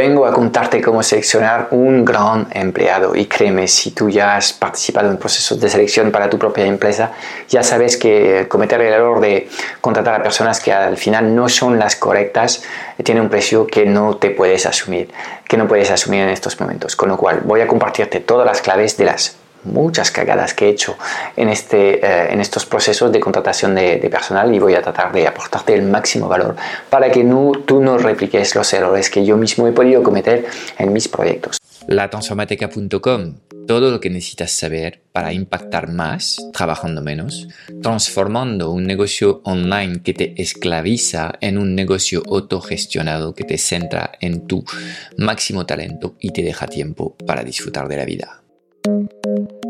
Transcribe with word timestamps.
vengo 0.00 0.24
a 0.24 0.32
contarte 0.32 0.80
cómo 0.80 1.02
seleccionar 1.02 1.68
un 1.72 2.06
gran 2.06 2.48
empleado 2.52 3.14
y 3.14 3.26
créeme, 3.26 3.68
si 3.68 3.90
tú 3.90 4.08
ya 4.08 4.34
has 4.34 4.54
participado 4.54 5.10
en 5.10 5.18
procesos 5.18 5.60
de 5.60 5.68
selección 5.68 6.10
para 6.10 6.30
tu 6.30 6.38
propia 6.38 6.64
empresa, 6.64 7.12
ya 7.50 7.62
sabes 7.62 7.98
que 7.98 8.46
cometer 8.48 8.80
el 8.80 8.94
error 8.94 9.20
de 9.20 9.50
contratar 9.82 10.14
a 10.14 10.22
personas 10.22 10.58
que 10.58 10.72
al 10.72 10.96
final 10.96 11.34
no 11.34 11.50
son 11.50 11.78
las 11.78 11.96
correctas 11.96 12.62
tiene 13.04 13.20
un 13.20 13.28
precio 13.28 13.66
que 13.66 13.84
no 13.84 14.16
te 14.16 14.30
puedes 14.30 14.64
asumir, 14.64 15.10
que 15.46 15.58
no 15.58 15.68
puedes 15.68 15.90
asumir 15.90 16.22
en 16.22 16.30
estos 16.30 16.58
momentos. 16.58 16.96
Con 16.96 17.10
lo 17.10 17.18
cual 17.18 17.40
voy 17.44 17.60
a 17.60 17.66
compartirte 17.66 18.20
todas 18.20 18.46
las 18.46 18.62
claves 18.62 18.96
de 18.96 19.04
las 19.04 19.36
muchas 19.64 20.10
cagadas 20.10 20.54
que 20.54 20.66
he 20.66 20.68
hecho 20.70 20.96
en, 21.36 21.48
este, 21.48 22.04
eh, 22.04 22.32
en 22.32 22.40
estos 22.40 22.66
procesos 22.66 23.12
de 23.12 23.20
contratación 23.20 23.74
de, 23.74 24.08
personal 24.10 24.52
y 24.54 24.58
voy 24.58 24.74
a 24.74 24.82
tratar 24.82 25.12
de 25.12 25.26
aportarte 25.26 25.74
el 25.74 25.82
máximo 25.82 26.28
valor 26.28 26.56
para 26.88 27.10
que 27.10 27.22
no, 27.22 27.52
tú 27.64 27.80
no 27.80 27.98
repliques 27.98 28.54
los 28.54 28.72
errores 28.72 29.10
que 29.10 29.24
yo 29.24 29.36
mismo 29.36 29.66
he 29.66 29.72
podido 29.72 30.02
cometer 30.02 30.46
en 30.78 30.92
mis 30.92 31.08
proyectos. 31.08 31.58
Latransformateca.com, 31.86 33.34
todo 33.66 33.90
lo 33.90 34.00
que 34.00 34.10
necesitas 34.10 34.52
saber 34.52 35.02
para 35.12 35.32
impactar 35.32 35.88
más 35.88 36.38
trabajando 36.52 37.02
menos, 37.02 37.48
transformando 37.82 38.70
un 38.70 38.84
negocio 38.84 39.40
online 39.44 40.02
que 40.02 40.14
te 40.14 40.40
esclaviza 40.40 41.32
en 41.40 41.58
un 41.58 41.74
negocio 41.74 42.22
autogestionado 42.28 43.34
que 43.34 43.44
te 43.44 43.58
centra 43.58 44.12
en 44.20 44.46
tu 44.46 44.64
máximo 45.16 45.66
talento 45.66 46.16
y 46.20 46.32
te 46.32 46.42
deja 46.42 46.66
tiempo 46.66 47.16
para 47.26 47.44
disfrutar 47.44 47.88
de 47.88 47.96
la 47.96 48.04
vida. 48.04 48.40
Thank 48.84 49.10
you. 49.26 49.69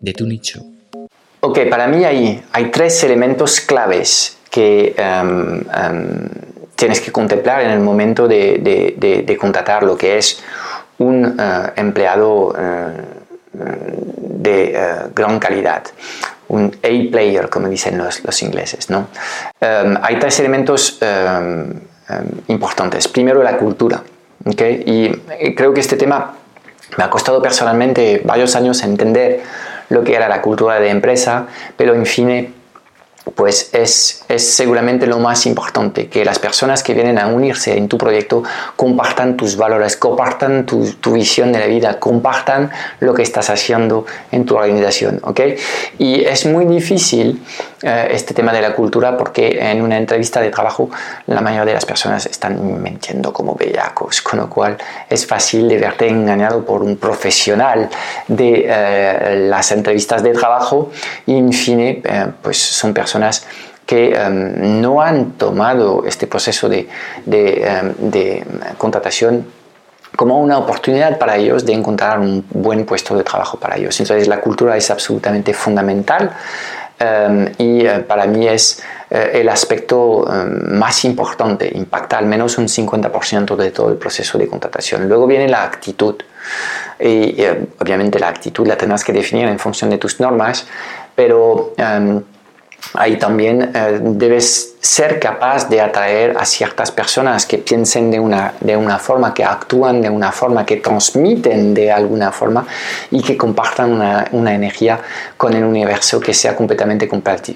de 0.00 0.12
tu 0.12 0.26
nicho. 0.26 0.62
Ok, 1.40 1.60
para 1.70 1.86
mí 1.86 2.04
hay, 2.04 2.42
hay 2.52 2.70
tres 2.70 3.02
elementos 3.04 3.60
claves 3.60 4.38
que 4.50 4.94
em, 4.96 5.60
em, 5.60 6.28
tienes 6.74 7.00
que 7.00 7.12
contemplar 7.12 7.62
en 7.62 7.70
el 7.70 7.80
momento 7.80 8.26
de, 8.26 8.94
de, 8.96 9.36
contratar 9.36 9.82
lo 9.82 9.96
que 9.96 10.18
es 10.18 10.42
un 10.98 11.36
eh, 11.38 11.72
empleado 11.76 12.54
eh, 12.58 12.92
de 13.52 14.72
eh, 14.74 14.94
gran 15.14 15.38
calidad, 15.38 15.84
un 16.48 16.74
A-player, 16.82 17.48
como 17.48 17.68
dicen 17.68 17.98
los, 17.98 18.42
ingleses. 18.42 18.90
¿no? 18.90 19.08
Em, 19.60 19.96
hay 20.02 20.18
tres 20.18 20.38
elementos 20.40 20.98
em, 21.00 21.70
em, 22.08 22.26
importantes. 22.48 23.06
Primero, 23.08 23.42
la 23.42 23.56
cultura. 23.56 24.02
¿okay? 24.44 24.82
Y 24.86 25.52
creo 25.54 25.74
que 25.74 25.80
este 25.80 25.96
tema 25.96 26.34
me 26.96 27.04
ha 27.04 27.10
costado 27.10 27.42
personalmente 27.42 28.22
varios 28.24 28.56
años 28.56 28.82
entender 28.82 29.42
lo 29.88 30.04
que 30.04 30.14
era 30.14 30.28
la 30.28 30.42
cultura 30.42 30.80
de 30.80 30.90
empresa, 30.90 31.46
pero 31.76 31.94
en 31.94 32.06
fin 32.06 32.54
pues 33.34 33.70
es, 33.72 34.24
es, 34.28 34.54
seguramente 34.54 35.06
lo 35.06 35.18
más 35.18 35.46
importante, 35.46 36.08
que 36.08 36.24
las 36.24 36.38
personas 36.38 36.82
que 36.82 36.94
vienen 36.94 37.18
a 37.18 37.26
unirse 37.26 37.76
en 37.76 37.88
tu 37.88 37.98
proyecto 37.98 38.42
compartan 38.76 39.36
tus 39.36 39.56
valores, 39.56 39.96
compartan 39.96 40.66
tu, 40.66 41.12
visión 41.12 41.52
de 41.52 41.58
la 41.58 41.66
vida, 41.66 41.98
compartan 41.98 42.70
lo 43.00 43.14
que 43.14 43.22
estás 43.22 43.50
haciendo 43.50 44.06
en 44.30 44.44
tu 44.44 44.56
organización, 44.56 45.20
¿ok? 45.24 45.40
Y 45.98 46.24
es 46.24 46.46
muy 46.46 46.64
difícil 46.66 47.42
eh, 47.82 48.08
este 48.12 48.34
tema 48.34 48.52
de 48.52 48.60
la 48.60 48.74
cultura 48.74 49.16
porque 49.16 49.58
en 49.60 49.82
una 49.82 49.96
entrevista 49.96 50.40
de 50.40 50.50
trabajo 50.50 50.90
la 51.26 51.40
mayoría 51.40 51.66
de 51.66 51.74
las 51.74 51.86
personas 51.86 52.26
están 52.26 52.82
mintiendo 52.82 53.32
como 53.32 53.54
bellacos, 53.54 54.20
con 54.22 54.38
lo 54.38 54.48
cual 54.48 54.76
es 55.08 55.26
fácil 55.26 55.68
de 55.68 55.78
verte 55.78 56.08
engañado 56.08 56.64
por 56.64 56.82
un 56.82 56.96
profesional 56.96 57.88
de 58.26 58.66
eh, 58.68 59.46
las 59.48 59.72
entrevistas 59.72 60.22
de 60.22 60.32
trabajo 60.32 60.90
y 61.26 61.36
en 61.38 61.52
fin, 61.52 61.80
eh, 61.80 62.02
pues 62.42 62.58
son 62.58 62.92
personas 62.92 63.17
que 63.86 64.18
no 64.60 65.00
han 65.00 65.32
tomado 65.32 66.04
este 66.06 66.26
proceso 66.26 66.68
de, 66.68 66.88
de, 67.24 67.94
de 67.98 68.44
contratación 68.76 69.46
como 70.14 70.40
una 70.40 70.58
oportunidad 70.58 71.18
para 71.18 71.36
ellos 71.36 71.64
de 71.64 71.72
encontrar 71.72 72.18
un 72.18 72.44
buen 72.50 72.84
puesto 72.84 73.16
de 73.16 73.24
trabajo 73.24 73.58
para 73.58 73.76
ellos. 73.76 73.98
Entonces 74.00 74.28
la 74.28 74.40
cultura 74.40 74.76
es 74.76 74.90
absolutamente 74.90 75.54
fundamental 75.54 76.32
Em, 77.00 77.52
y 77.58 77.86
eh, 77.86 78.00
para 78.00 78.26
mí 78.26 78.48
es 78.48 78.82
eh, 79.08 79.30
el 79.34 79.48
aspecto 79.48 80.26
em, 80.28 80.76
más 80.76 81.04
importante, 81.04 81.70
impacta 81.72 82.18
al 82.18 82.26
menos 82.26 82.58
un 82.58 82.66
50% 82.66 83.54
de 83.54 83.70
todo 83.70 83.90
el 83.90 83.96
proceso 83.96 84.36
de 84.36 84.48
contratación. 84.48 85.08
Luego 85.08 85.28
viene 85.28 85.48
la 85.48 85.62
actitud 85.62 86.16
y 86.98 87.40
eh, 87.40 87.66
obviamente 87.78 88.18
la 88.18 88.28
actitud 88.28 88.66
la 88.66 88.76
tendrás 88.76 89.04
que 89.04 89.12
definir 89.12 89.46
en 89.46 89.60
función 89.60 89.90
de 89.90 89.98
tus 89.98 90.18
normas, 90.18 90.66
pero 91.14 91.74
em, 91.76 92.20
ahí 92.94 93.16
también 93.18 93.72
debes 94.18 94.77
ser 94.80 95.18
capaz 95.18 95.68
de 95.68 95.80
atraer 95.80 96.36
a 96.38 96.44
ciertas 96.44 96.92
personas 96.92 97.46
que 97.46 97.58
piensen 97.58 98.10
de 98.10 98.20
una, 98.20 98.54
de 98.60 98.76
una 98.76 98.98
forma, 98.98 99.34
que 99.34 99.44
actúan 99.44 100.00
de 100.00 100.08
una 100.08 100.30
forma, 100.30 100.64
que 100.64 100.76
transmiten 100.76 101.74
de 101.74 101.90
alguna 101.90 102.30
forma 102.30 102.66
y 103.10 103.22
que 103.22 103.36
compartan 103.36 103.92
una, 103.92 104.28
una 104.32 104.54
energía 104.54 105.00
con 105.36 105.52
el 105.54 105.64
universo 105.64 106.20
que 106.20 106.32
sea 106.32 106.54
completamente 106.54 107.08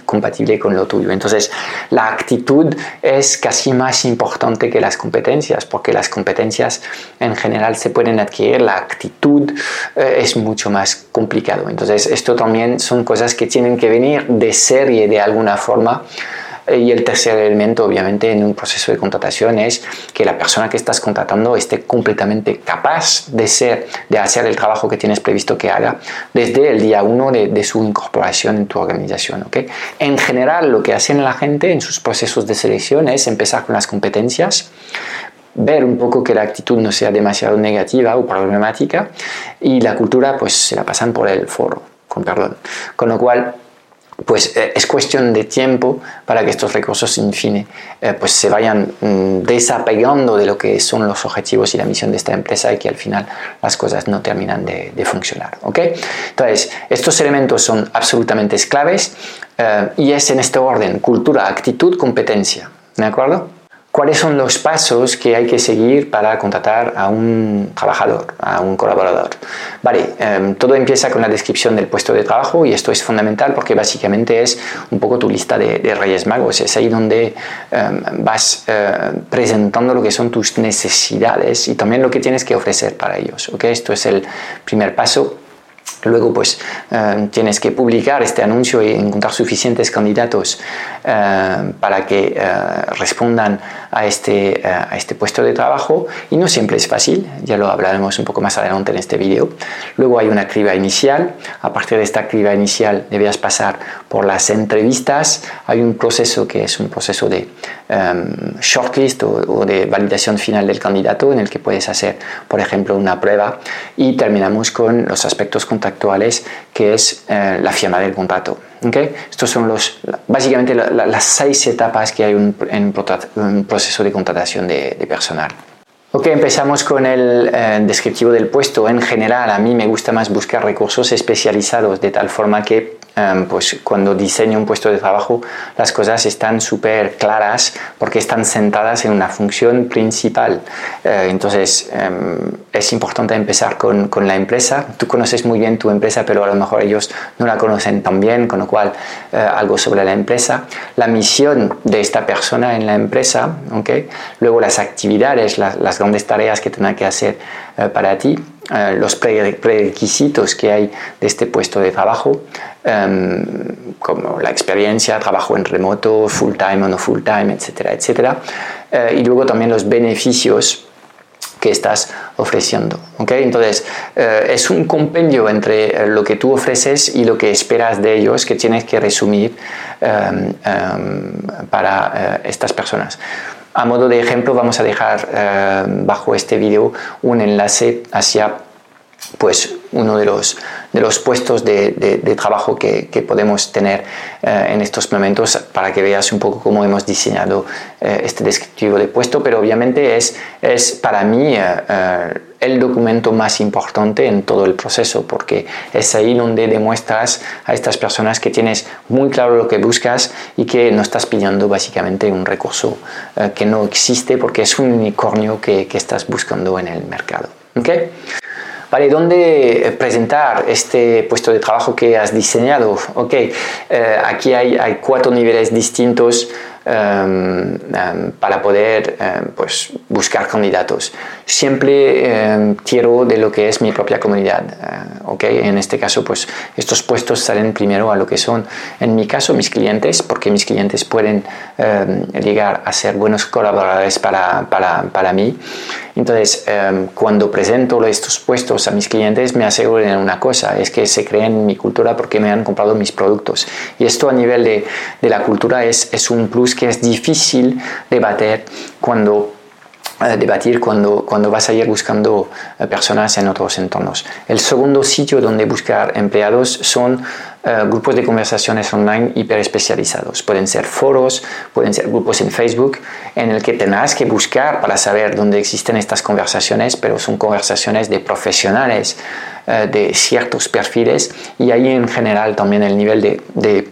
compatible 0.04 0.58
con 0.58 0.74
lo 0.74 0.86
tuyo. 0.86 1.10
Entonces, 1.10 1.50
la 1.90 2.08
actitud 2.08 2.74
es 3.00 3.36
casi 3.36 3.72
más 3.72 4.04
importante 4.04 4.68
que 4.68 4.80
las 4.80 4.96
competencias, 4.96 5.64
porque 5.64 5.92
las 5.92 6.08
competencias 6.08 6.82
en 7.20 7.36
general 7.36 7.76
se 7.76 7.90
pueden 7.90 8.18
adquirir, 8.18 8.60
la 8.60 8.76
actitud 8.76 9.52
eh, 9.94 10.18
es 10.18 10.36
mucho 10.36 10.70
más 10.70 11.06
complicado. 11.12 11.68
Entonces, 11.68 12.06
esto 12.06 12.34
también 12.34 12.80
son 12.80 13.04
cosas 13.04 13.34
que 13.34 13.46
tienen 13.46 13.76
que 13.76 13.88
venir 13.88 14.26
de 14.26 14.52
serie 14.52 15.06
de 15.06 15.20
alguna 15.20 15.56
forma 15.56 16.02
y 16.68 16.92
el 16.92 17.02
tercer 17.02 17.38
elemento, 17.38 17.84
obviamente, 17.84 18.30
en 18.30 18.44
un 18.44 18.54
proceso 18.54 18.92
de 18.92 18.98
contratación 18.98 19.58
es 19.58 19.82
que 20.14 20.24
la 20.24 20.38
persona 20.38 20.68
que 20.68 20.76
estás 20.76 21.00
contratando 21.00 21.56
esté 21.56 21.82
completamente 21.82 22.60
capaz 22.60 23.26
de, 23.28 23.48
ser, 23.48 23.88
de 24.08 24.18
hacer 24.18 24.46
el 24.46 24.54
trabajo 24.54 24.88
que 24.88 24.96
tienes 24.96 25.18
previsto 25.18 25.58
que 25.58 25.70
haga 25.70 25.98
desde 26.32 26.70
el 26.70 26.80
día 26.80 27.02
uno 27.02 27.32
de, 27.32 27.64
su 27.64 27.82
incorporación 27.82 28.56
en 28.56 28.66
tu 28.66 28.78
organización. 28.78 29.42
¿okay? 29.44 29.66
En 29.98 30.18
general, 30.18 30.70
lo 30.70 30.82
que 30.82 30.94
hacen 30.94 31.22
la 31.24 31.32
gente 31.32 31.72
en 31.72 31.80
sus 31.80 32.00
procesos 32.00 32.46
de 32.46 32.54
selección 32.54 33.08
es 33.08 33.26
empezar 33.26 33.64
con 33.64 33.74
las 33.74 33.86
competencias, 33.86 34.70
ver 35.54 35.84
un 35.84 35.98
poco 35.98 36.22
que 36.22 36.34
la 36.34 36.42
actitud 36.42 36.78
no 36.78 36.92
sea 36.92 37.10
demasiado 37.10 37.56
negativa 37.56 38.16
o 38.16 38.26
problemática 38.26 39.10
y 39.60 39.80
la 39.80 39.96
cultura 39.96 40.36
pues 40.38 40.52
se 40.54 40.76
la 40.76 40.84
pasan 40.84 41.12
por 41.12 41.28
el 41.28 41.46
foro, 41.48 41.82
con 42.08 42.24
perdón. 42.24 42.56
Con 42.96 43.08
lo 43.08 43.18
cual, 43.18 43.54
pues 44.24 44.56
eh, 44.56 44.72
es 44.74 44.86
cuestión 44.86 45.32
de 45.32 45.44
tiempo 45.44 46.00
para 46.24 46.44
que 46.44 46.50
estos 46.50 46.72
recursos, 46.72 47.16
en 47.18 47.32
fin, 47.32 47.66
eh, 48.00 48.14
pues 48.18 48.32
se 48.32 48.48
vayan 48.48 48.92
mm, 49.00 49.42
desapegando 49.42 50.36
de 50.36 50.46
lo 50.46 50.56
que 50.58 50.78
son 50.80 51.06
los 51.06 51.24
objetivos 51.24 51.74
y 51.74 51.78
la 51.78 51.84
misión 51.84 52.10
de 52.10 52.16
esta 52.16 52.32
empresa 52.32 52.72
y 52.72 52.78
que 52.78 52.88
al 52.88 52.96
final 52.96 53.26
las 53.62 53.76
cosas 53.76 54.08
no 54.08 54.20
terminan 54.20 54.64
de, 54.64 54.92
funcionar. 55.04 55.58
¿ok? 55.62 55.78
Entonces, 56.30 56.70
estos 56.88 57.20
elementos 57.20 57.62
son 57.62 57.90
absolutamente 57.92 58.56
claves 58.68 59.14
eh, 59.58 59.88
y 59.96 60.12
es 60.12 60.30
en 60.30 60.38
este 60.38 60.58
orden, 60.58 61.00
cultura, 61.00 61.48
actitud, 61.48 61.96
competencia. 61.98 62.70
¿De 62.96 63.04
acuerdo? 63.04 63.61
Cuáles 63.92 64.18
son 64.18 64.38
los 64.38 64.58
pasos 64.58 65.18
que 65.18 65.36
hay 65.36 65.46
que 65.46 65.58
seguir 65.58 66.10
para 66.10 66.38
contratar 66.38 66.94
a 66.96 67.08
un 67.08 67.72
trabajador, 67.76 68.34
a 68.38 68.60
un 68.60 68.74
colaborador. 68.74 69.28
Vale, 69.82 70.14
em, 70.18 70.54
todo 70.54 70.74
empieza 70.74 71.10
con 71.10 71.20
la 71.20 71.28
descripción 71.28 71.76
del 71.76 71.86
puesto 71.88 72.14
de 72.14 72.24
trabajo 72.24 72.64
y 72.64 72.72
esto 72.72 72.90
es 72.90 73.02
fundamental 73.02 73.52
porque 73.52 73.74
básicamente 73.74 74.40
es 74.40 74.58
un 74.90 74.98
poco 74.98 75.18
tu 75.18 75.28
lista 75.28 75.58
de, 75.58 75.92
Reyes 75.92 76.26
Magos, 76.26 76.62
es 76.62 76.74
ahí 76.78 76.88
donde 76.88 77.34
em, 77.70 78.02
vas 78.24 78.64
eh, 78.66 79.12
presentando 79.28 79.92
lo 79.92 80.02
que 80.02 80.10
son 80.10 80.30
tus 80.30 80.56
necesidades 80.56 81.68
y 81.68 81.74
también 81.74 82.00
lo 82.00 82.10
que 82.10 82.18
tienes 82.18 82.46
que 82.46 82.56
ofrecer 82.56 82.96
para 82.96 83.18
ellos. 83.18 83.50
¿okay? 83.50 83.72
Esto 83.72 83.92
es 83.92 84.06
el 84.06 84.24
primer 84.64 84.94
paso 84.94 85.41
Luego, 86.04 86.32
pues 86.32 86.58
eh, 86.90 87.28
tienes 87.30 87.60
que 87.60 87.70
publicar 87.70 88.22
este 88.22 88.42
anuncio 88.42 88.82
y 88.82 88.92
encontrar 88.92 89.32
suficientes 89.32 89.90
candidatos 89.90 90.60
eh, 91.04 91.72
para 91.78 92.06
que 92.06 92.34
eh, 92.36 92.42
respondan 92.98 93.60
a 93.90 94.06
este, 94.06 94.62
a 94.64 94.96
este 94.96 95.14
puesto 95.14 95.42
de 95.42 95.52
trabajo. 95.52 96.06
Y 96.30 96.36
no 96.36 96.48
siempre 96.48 96.76
es 96.76 96.88
fácil, 96.88 97.30
ya 97.42 97.56
lo 97.56 97.68
hablaremos 97.68 98.18
un 98.18 98.24
poco 98.24 98.40
más 98.40 98.56
adelante 98.58 98.90
en 98.90 98.98
este 98.98 99.16
vídeo. 99.16 99.50
Luego 99.96 100.18
hay 100.18 100.28
una 100.28 100.48
criba 100.48 100.74
inicial. 100.74 101.34
A 101.60 101.72
partir 101.72 101.98
de 101.98 102.04
esta 102.04 102.26
criba 102.26 102.54
inicial 102.54 103.06
debías 103.10 103.38
pasar 103.38 103.78
por 104.08 104.24
las 104.24 104.48
entrevistas. 104.50 105.44
Hay 105.66 105.80
un 105.80 105.94
proceso 105.94 106.48
que 106.48 106.64
es 106.64 106.80
un 106.80 106.88
proceso 106.88 107.28
de 107.28 107.48
shortlist 108.60 109.22
o, 109.22 109.42
o 109.46 109.66
de 109.66 109.84
validación 109.84 110.38
final 110.38 110.66
del 110.66 110.78
candidato 110.78 111.32
en 111.32 111.40
el 111.40 111.50
que 111.50 111.58
puedes 111.58 111.88
hacer, 111.88 112.18
por 112.48 112.60
ejemplo, 112.60 112.96
una 112.96 113.20
prueba. 113.20 113.60
Y 113.96 114.16
terminamos 114.16 114.70
con 114.70 115.04
los 115.04 115.24
aspectos 115.26 115.66
contractuales 115.82 116.38
actuales, 116.38 116.44
que 116.72 116.94
es 116.94 117.24
eh, 117.28 117.58
la 117.62 117.72
firma 117.72 117.98
del 118.00 118.12
contrato. 118.12 118.58
¿okay? 118.82 119.14
Estos 119.30 119.50
son 119.50 119.68
los, 119.68 119.98
básicamente 120.26 120.74
las 120.74 121.24
seis 121.24 121.66
etapas 121.66 122.12
que 122.12 122.24
hay 122.24 122.32
en 122.32 122.94
un 123.36 123.64
proceso 123.64 124.04
de 124.04 124.12
contratación 124.12 124.66
de, 124.68 125.04
personal. 125.08 125.50
Ok, 126.14 126.26
empezamos 126.26 126.84
con 126.84 127.06
el 127.06 127.50
eh, 127.54 127.80
descriptivo 127.84 128.30
del 128.32 128.48
puesto. 128.48 128.86
En 128.86 129.00
general, 129.00 129.48
a 129.48 129.58
mí 129.58 129.74
me 129.74 129.86
gusta 129.86 130.12
más 130.12 130.28
buscar 130.28 130.62
recursos 130.62 131.10
especializados 131.10 132.02
de 132.02 132.10
tal 132.10 132.28
forma 132.28 132.62
que 132.62 132.98
Em, 133.14 133.44
pues 133.44 133.78
cuando 133.84 134.14
diseño 134.14 134.58
un 134.58 134.64
puesto 134.64 134.90
de 134.90 134.96
trabajo 134.96 135.42
las 135.76 135.92
cosas 135.92 136.24
están 136.24 136.62
súper 136.62 137.16
claras 137.18 137.74
porque 137.98 138.18
están 138.18 138.46
sentadas 138.46 139.04
en 139.04 139.12
una 139.12 139.28
función 139.28 139.86
principal. 139.90 140.62
Eh, 141.04 141.26
entonces 141.28 141.90
em, 141.92 142.38
es 142.72 142.90
importante 142.94 143.34
empezar 143.34 143.76
con, 143.76 144.08
con, 144.08 144.26
la 144.26 144.34
empresa. 144.34 144.86
Tú 144.96 145.06
conoces 145.06 145.44
muy 145.44 145.58
bien 145.58 145.76
tu 145.76 145.90
empresa, 145.90 146.24
pero 146.24 146.42
a 146.42 146.46
lo 146.46 146.54
mejor 146.54 146.80
ellos 146.82 147.10
no 147.38 147.44
la 147.44 147.58
conocen 147.58 148.02
tan 148.02 148.18
bien, 148.18 148.48
con 148.48 148.58
lo 148.60 148.66
cual 148.66 148.94
eh, 149.30 149.36
algo 149.36 149.76
sobre 149.76 150.04
la 150.04 150.14
empresa, 150.14 150.64
la 150.96 151.06
misión 151.06 151.80
de 151.84 152.00
esta 152.00 152.24
persona 152.24 152.76
en 152.76 152.86
la 152.86 152.94
empresa, 152.94 153.56
¿okay? 153.72 154.08
luego 154.40 154.58
las 154.58 154.78
actividades, 154.78 155.58
las 155.58 155.98
grandes 156.02 156.26
tareas 156.26 156.60
que 156.60 156.70
tendrá 156.70 156.94
que 156.94 157.04
hacer 157.04 157.38
eh, 157.76 157.88
para 157.88 158.18
ti, 158.18 158.38
los 158.96 159.16
prerequisitos 159.16 160.54
que 160.54 160.72
hay 160.72 160.90
de 161.20 161.26
este 161.26 161.46
puesto 161.46 161.80
de 161.80 161.90
trabajo, 161.90 162.40
Em, 162.84 163.94
como 164.00 164.40
la 164.40 164.50
experiencia, 164.50 165.20
trabajo 165.20 165.56
en 165.56 165.64
remoto, 165.64 166.28
full 166.28 166.54
time 166.56 166.84
o 166.84 166.88
no 166.88 166.98
full 166.98 167.22
time, 167.22 167.52
etcétera, 167.52 167.92
etcétera. 167.92 168.38
Eh, 168.90 169.18
y 169.18 169.24
luego 169.24 169.46
también 169.46 169.70
los 169.70 169.88
beneficios 169.88 170.84
que 171.60 171.70
estás 171.70 172.12
ofreciendo. 172.38 172.98
¿okay? 173.18 173.44
Entonces, 173.44 173.84
eh, 174.16 174.48
es 174.50 174.68
un 174.68 174.86
compendio 174.86 175.48
entre 175.48 175.96
eh, 175.96 176.06
lo 176.08 176.24
que 176.24 176.34
tú 176.34 176.52
ofreces 176.52 177.14
y 177.14 177.24
lo 177.24 177.38
que 177.38 177.52
esperas 177.52 178.02
de 178.02 178.18
ellos 178.18 178.44
que 178.44 178.56
tienes 178.56 178.82
que 178.82 178.98
resumir 178.98 179.56
em, 180.00 180.52
em, 180.64 181.32
para 181.70 182.40
estas 182.42 182.72
personas. 182.72 183.16
A 183.74 183.84
modo 183.84 184.08
de 184.08 184.20
ejemplo, 184.20 184.54
vamos 184.54 184.80
a 184.80 184.82
dejar 184.82 185.86
bajo 186.04 186.34
este 186.34 186.58
vídeo 186.58 186.92
un 187.22 187.40
enlace 187.40 188.02
hacia 188.12 188.56
pues 189.38 189.76
uno 189.92 190.18
de 190.18 190.24
los, 190.24 190.58
de 190.92 191.00
los 191.00 191.18
puestos 191.18 191.64
de, 191.64 191.92
de, 192.22 192.36
trabajo 192.36 192.76
que, 192.76 193.08
que, 193.08 193.22
podemos 193.22 193.72
tener 193.72 194.04
eh, 194.42 194.66
en 194.70 194.80
estos 194.80 195.10
momentos 195.12 195.56
para 195.72 195.92
que 195.92 196.02
veas 196.02 196.32
un 196.32 196.38
poco 196.38 196.60
cómo 196.60 196.84
hemos 196.84 197.06
diseñado 197.06 197.64
eh, 198.00 198.22
este 198.24 198.44
descriptivo 198.44 198.98
de 198.98 199.08
puesto, 199.08 199.42
pero 199.42 199.58
obviamente 199.58 200.16
es, 200.16 200.36
es 200.60 200.92
para 200.92 201.24
mí 201.24 201.54
eh, 201.56 202.40
el 202.60 202.78
documento 202.78 203.32
más 203.32 203.60
importante 203.60 204.26
en 204.26 204.42
todo 204.42 204.64
el 204.66 204.74
proceso 204.74 205.26
porque 205.26 205.66
es 205.92 206.14
ahí 206.14 206.34
donde 206.34 206.68
demuestras 206.68 207.42
a 207.64 207.74
estas 207.74 207.96
personas 207.96 208.38
que 208.38 208.50
tienes 208.50 208.86
muy 209.08 209.30
claro 209.30 209.56
lo 209.56 209.68
que 209.68 209.78
buscas 209.78 210.32
y 210.56 210.64
que 210.64 210.92
no 210.92 211.02
estás 211.02 211.26
pidiendo 211.26 211.68
básicamente 211.68 212.30
un 212.30 212.46
recurso 212.46 212.98
que 213.54 213.66
no 213.66 213.84
existe 213.84 214.38
porque 214.38 214.62
es 214.62 214.78
un 214.78 214.92
unicornio 214.92 215.60
que, 215.60 215.88
que 215.88 215.98
estás 215.98 216.28
buscando 216.28 216.78
en 216.78 216.86
el 216.86 217.04
mercado. 217.04 217.48
¿Okay? 217.74 218.10
Vale, 218.92 219.08
¿dónde 219.08 219.88
eh, 219.88 219.92
presentar 219.92 220.66
este 220.68 221.22
puesto 221.22 221.50
de 221.50 221.60
trabajo 221.60 221.96
que 221.96 222.18
has 222.18 222.34
diseñado? 222.34 222.98
Ok, 223.14 223.32
eh, 223.32 223.52
aquí 224.22 224.52
hay, 224.52 224.76
hay, 224.76 224.98
cuatro 225.00 225.32
niveles 225.32 225.72
distintos 225.72 226.50
para 226.84 228.62
poder 228.62 229.16
em, 229.18 229.50
pues, 229.54 229.90
buscar 230.08 230.48
candidatos. 230.48 231.12
Siempre 231.44 232.76
quiero 232.84 233.24
de 233.24 233.36
lo 233.38 233.50
que 233.50 233.68
es 233.68 233.80
mi 233.80 233.92
propia 233.92 234.18
comunidad. 234.18 234.62
Eh, 234.62 235.20
ok, 235.24 235.44
en 235.44 235.78
este 235.78 235.98
caso, 235.98 236.24
pues 236.24 236.48
estos 236.76 237.02
puestos 237.02 237.40
salen 237.40 237.72
primero 237.72 238.10
a 238.10 238.16
lo 238.16 238.26
que 238.26 238.36
son, 238.36 238.66
en 239.00 239.14
mi 239.14 239.26
caso, 239.26 239.54
mis 239.54 239.70
clientes, 239.70 240.22
porque 240.22 240.50
mis 240.50 240.64
clientes 240.64 241.04
pueden 241.04 241.44
llegar 242.40 242.82
a 242.84 242.92
ser 242.92 243.14
buenos 243.16 243.46
colaboradores 243.46 244.18
para, 244.18 244.66
para, 244.68 245.02
para 245.12 245.32
mí. 245.32 245.56
Entonces, 246.14 246.64
em, 246.66 247.06
cuando 247.08 247.50
presento 247.50 248.04
estos 248.04 248.38
puestos 248.38 248.86
a 248.88 248.90
mis 248.90 249.08
clientes, 249.08 249.54
me 249.54 249.64
aseguro 249.64 250.04
de 250.04 250.16
una 250.16 250.38
cosa, 250.38 250.78
es 250.78 250.90
que 250.90 251.06
se 251.06 251.24
creen 251.24 251.52
en 251.52 251.66
mi 251.66 251.76
cultura 251.76 252.16
porque 252.16 252.38
me 252.38 252.50
han 252.50 252.64
comprado 252.64 252.94
mis 252.94 253.12
productos. 253.12 253.66
Y 253.98 254.04
esto 254.04 254.28
a 254.28 254.32
nivel 254.32 254.64
de, 254.64 254.84
de 255.20 255.28
la 255.30 255.42
cultura 255.42 255.84
es, 255.84 256.12
es 256.12 256.30
un 256.30 256.48
plus 256.48 256.71
que 256.74 256.88
es 256.88 257.00
difícil 257.00 257.80
de 258.10 258.20
bater 258.20 258.64
cuando 259.00 259.52
eh, 260.24 260.36
debatir 260.36 260.78
cuando, 260.78 261.24
cuando 261.26 261.50
vas 261.50 261.68
a 261.68 261.72
ir 261.72 261.86
buscando 261.86 262.48
eh, 262.78 262.86
personas 262.86 263.36
en 263.38 263.48
otros 263.48 263.78
entornos. 263.78 264.24
El 264.46 264.60
segundo 264.60 265.02
sitio 265.02 265.40
donde 265.40 265.64
buscar 265.64 266.12
empleados 266.16 266.70
son 266.70 267.24
eh, 267.64 267.82
grupos 267.86 268.14
de 268.14 268.24
conversaciones 268.24 268.92
online 268.92 269.32
hiper 269.34 269.58
especializados. 269.58 270.42
Pueden 270.42 270.66
ser 270.66 270.84
foros, 270.84 271.42
pueden 271.72 271.94
ser 271.94 272.08
grupos 272.08 272.40
en 272.40 272.50
Facebook 272.50 272.98
en 273.34 273.50
el 273.50 273.62
que 273.62 273.72
tendrás 273.72 274.14
que 274.14 274.24
buscar 274.24 274.80
para 274.80 274.96
saber 274.96 275.34
dónde 275.34 275.58
existen 275.58 275.96
estas 275.96 276.22
conversaciones, 276.22 276.96
pero 276.96 277.18
son 277.18 277.36
conversaciones 277.36 278.08
de 278.08 278.20
profesionales 278.20 279.16
de 279.64 280.12
ciertos 280.12 280.68
perfiles 280.68 281.32
y 281.56 281.70
ahí 281.70 281.86
en 281.86 282.08
general 282.08 282.56
también 282.56 282.82
el 282.82 282.98
nivel 282.98 283.22
de, 283.22 283.40
de 283.54 283.88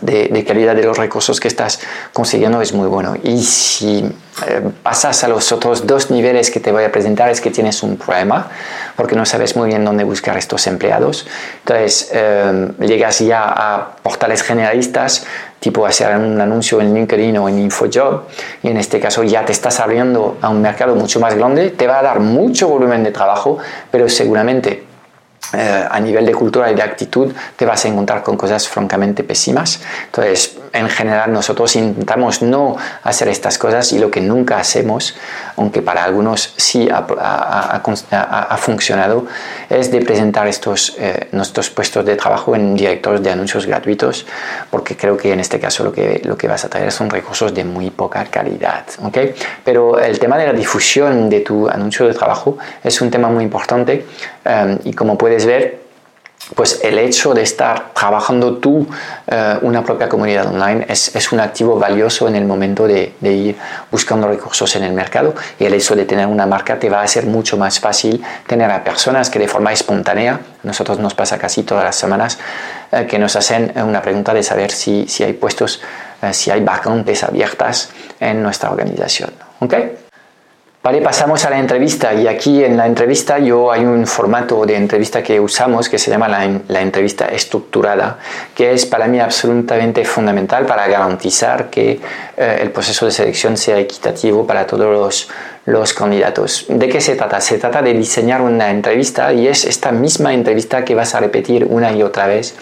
de, 0.00 0.44
calidad 0.44 0.74
de 0.74 0.82
los 0.82 0.96
recursos 0.96 1.40
que 1.40 1.48
estás 1.48 1.80
consiguiendo 2.12 2.60
es 2.60 2.72
muy 2.72 2.88
bueno. 2.88 3.14
Y 3.22 3.42
si 3.42 4.04
eh, 4.46 4.70
pasas 4.82 5.24
a 5.24 5.28
los 5.28 5.52
otros 5.52 5.86
dos 5.86 6.10
niveles 6.10 6.50
que 6.50 6.60
te 6.60 6.72
voy 6.72 6.84
a 6.84 6.92
presentar, 6.92 7.30
es 7.30 7.40
que 7.40 7.50
tienes 7.50 7.82
un 7.82 7.96
problema, 7.96 8.48
porque 8.96 9.16
no 9.16 9.24
sabes 9.24 9.56
muy 9.56 9.68
bien 9.68 9.84
dónde 9.84 10.04
buscar 10.04 10.36
estos 10.36 10.66
empleados. 10.66 11.26
Entonces, 11.60 12.10
eh, 12.12 12.68
llegas 12.80 13.20
ya 13.20 13.44
a 13.44 13.96
portales 14.02 14.42
generalistas, 14.42 15.26
tipo 15.60 15.86
hacer 15.86 16.16
un 16.16 16.40
anuncio 16.40 16.80
en 16.80 16.94
LinkedIn 16.94 17.38
o 17.38 17.48
en 17.48 17.58
InfoJob, 17.58 18.24
y 18.62 18.68
en 18.68 18.76
este 18.76 19.00
caso 19.00 19.22
ya 19.22 19.44
te 19.44 19.52
estás 19.52 19.80
abriendo 19.80 20.36
a 20.42 20.48
un 20.50 20.60
mercado 20.60 20.94
mucho 20.94 21.18
más 21.20 21.34
grande, 21.34 21.70
te 21.70 21.86
va 21.86 21.98
a 21.98 22.02
dar 22.02 22.20
mucho 22.20 22.68
volumen 22.68 23.02
de 23.02 23.10
trabajo, 23.10 23.58
pero 23.90 24.08
seguramente 24.08 24.84
eh, 25.52 25.86
a 25.88 26.00
nivel 26.00 26.26
de 26.26 26.34
cultura 26.34 26.70
y 26.70 26.74
de 26.74 26.82
actitud 26.82 27.32
te 27.56 27.64
vas 27.64 27.84
a 27.84 27.88
encontrar 27.88 28.22
con 28.22 28.36
cosas 28.36 28.68
francamente 28.68 29.22
pésimas. 29.22 29.80
Entonces, 30.06 30.56
en 30.72 30.88
general 30.88 31.32
nosotros 31.32 31.74
intentamos 31.76 32.42
no 32.42 32.76
hacer 33.02 33.28
estas 33.28 33.58
cosas 33.58 33.92
y 33.92 33.98
lo 33.98 34.10
que 34.10 34.20
nunca 34.20 34.58
hacemos, 34.58 35.16
aunque 35.56 35.82
para 35.82 36.04
algunos 36.04 36.52
sí 36.56 36.88
ha, 36.90 37.06
ha, 37.08 38.56
funcionado, 38.56 39.26
es 39.70 39.90
de 39.90 40.00
presentar 40.00 40.46
estos, 40.48 40.94
eh, 40.98 41.28
nuestros 41.32 41.70
puestos 41.70 42.04
de 42.04 42.16
trabajo 42.16 42.54
en 42.54 42.74
directores 42.74 43.22
de 43.22 43.30
anuncios 43.30 43.66
gratuitos, 43.66 44.26
porque 44.70 44.96
creo 44.96 45.16
que 45.16 45.32
en 45.32 45.40
este 45.40 45.58
caso 45.58 45.84
lo 45.84 45.92
que, 45.92 46.20
lo 46.24 46.36
que 46.36 46.48
vas 46.48 46.64
a 46.64 46.68
traer 46.68 46.92
son 46.92 47.10
recursos 47.10 47.54
de 47.54 47.64
muy 47.64 47.90
poca 47.90 48.24
calidad. 48.26 48.84
¿okay? 49.02 49.34
Pero 49.64 49.98
el 49.98 50.18
tema 50.18 50.36
de 50.38 50.46
la 50.46 50.52
difusión 50.52 51.28
de 51.28 51.40
tu 51.40 51.68
anuncio 51.68 52.06
de 52.06 52.14
trabajo 52.14 52.58
es 52.82 53.00
un 53.00 53.10
tema 53.10 53.28
muy 53.28 53.44
importante 53.44 54.06
eh, 54.44 54.78
y 54.84 54.92
como 54.92 55.16
puedes 55.36 55.46
ver, 55.46 55.80
pues 56.54 56.80
el 56.82 56.98
hecho 56.98 57.34
de 57.34 57.42
estar 57.42 57.92
trabajando 57.92 58.56
tú 58.56 58.86
eh, 59.26 59.58
una 59.60 59.84
propia 59.84 60.08
comunidad 60.08 60.46
online 60.46 60.86
es, 60.88 61.14
es, 61.14 61.30
un 61.32 61.40
activo 61.40 61.78
valioso 61.78 62.26
en 62.26 62.36
el 62.36 62.46
momento 62.46 62.86
de, 62.86 63.14
de, 63.20 63.32
ir 63.32 63.56
buscando 63.90 64.28
recursos 64.28 64.74
en 64.76 64.84
el 64.84 64.92
mercado 64.92 65.34
y 65.58 65.66
el 65.66 65.74
hecho 65.74 65.94
de 65.94 66.06
tener 66.06 66.26
una 66.26 66.46
marca 66.46 66.78
te 66.78 66.88
va 66.88 67.00
a 67.00 67.02
hacer 67.02 67.26
mucho 67.26 67.58
más 67.58 67.80
fácil 67.80 68.22
tener 68.46 68.70
a 68.70 68.82
personas 68.82 69.28
que 69.28 69.38
de 69.38 69.48
forma 69.48 69.72
espontánea, 69.72 70.40
nosotros 70.62 71.00
nos 71.00 71.14
pasa 71.14 71.36
casi 71.36 71.64
todas 71.64 71.84
las 71.84 71.96
semanas, 71.96 72.38
eh, 72.92 73.06
que 73.06 73.18
nos 73.18 73.36
hacen 73.36 73.74
una 73.76 74.00
pregunta 74.00 74.32
de 74.32 74.42
saber 74.42 74.70
si, 74.70 75.06
si 75.08 75.22
hay 75.22 75.34
puestos, 75.34 75.82
eh, 76.22 76.32
si 76.32 76.50
hay 76.50 76.62
vacantes 76.62 77.24
abiertas 77.24 77.90
en 78.20 78.42
nuestra 78.42 78.70
organización. 78.70 79.32
¿okay? 79.60 80.05
Vale, 80.86 81.00
pasamos 81.00 81.44
a 81.44 81.50
la 81.50 81.58
entrevista 81.58 82.14
y 82.14 82.28
aquí 82.28 82.62
en 82.62 82.76
la 82.76 82.86
entrevista 82.86 83.40
yo 83.40 83.72
hay 83.72 83.84
un 83.84 84.06
formato 84.06 84.64
de 84.64 84.76
entrevista 84.76 85.20
que 85.20 85.40
usamos 85.40 85.88
que 85.88 85.98
se 85.98 86.12
llama 86.12 86.28
la, 86.28 86.60
la, 86.68 86.80
entrevista 86.80 87.24
estructurada, 87.24 88.20
que 88.54 88.72
es 88.72 88.86
para 88.86 89.08
mí 89.08 89.18
absolutamente 89.18 90.04
fundamental 90.04 90.64
para 90.64 90.86
garantizar 90.86 91.70
que 91.70 91.98
eh, 92.36 92.58
el 92.60 92.70
proceso 92.70 93.04
de 93.04 93.10
selección 93.10 93.56
sea 93.56 93.80
equitativo 93.80 94.46
para 94.46 94.64
todos 94.64 94.86
los, 94.92 95.28
los 95.64 95.92
candidatos. 95.92 96.66
¿De 96.68 96.88
qué 96.88 97.00
se 97.00 97.16
trata? 97.16 97.40
Se 97.40 97.58
trata 97.58 97.82
de 97.82 97.92
diseñar 97.92 98.40
una 98.40 98.70
entrevista 98.70 99.32
y 99.32 99.48
es 99.48 99.64
esta 99.64 99.90
misma 99.90 100.34
entrevista 100.34 100.84
que 100.84 100.94
vas 100.94 101.16
a 101.16 101.18
repetir 101.18 101.66
una 101.68 101.90
y 101.90 102.04
otra 102.04 102.28
vez 102.28 102.54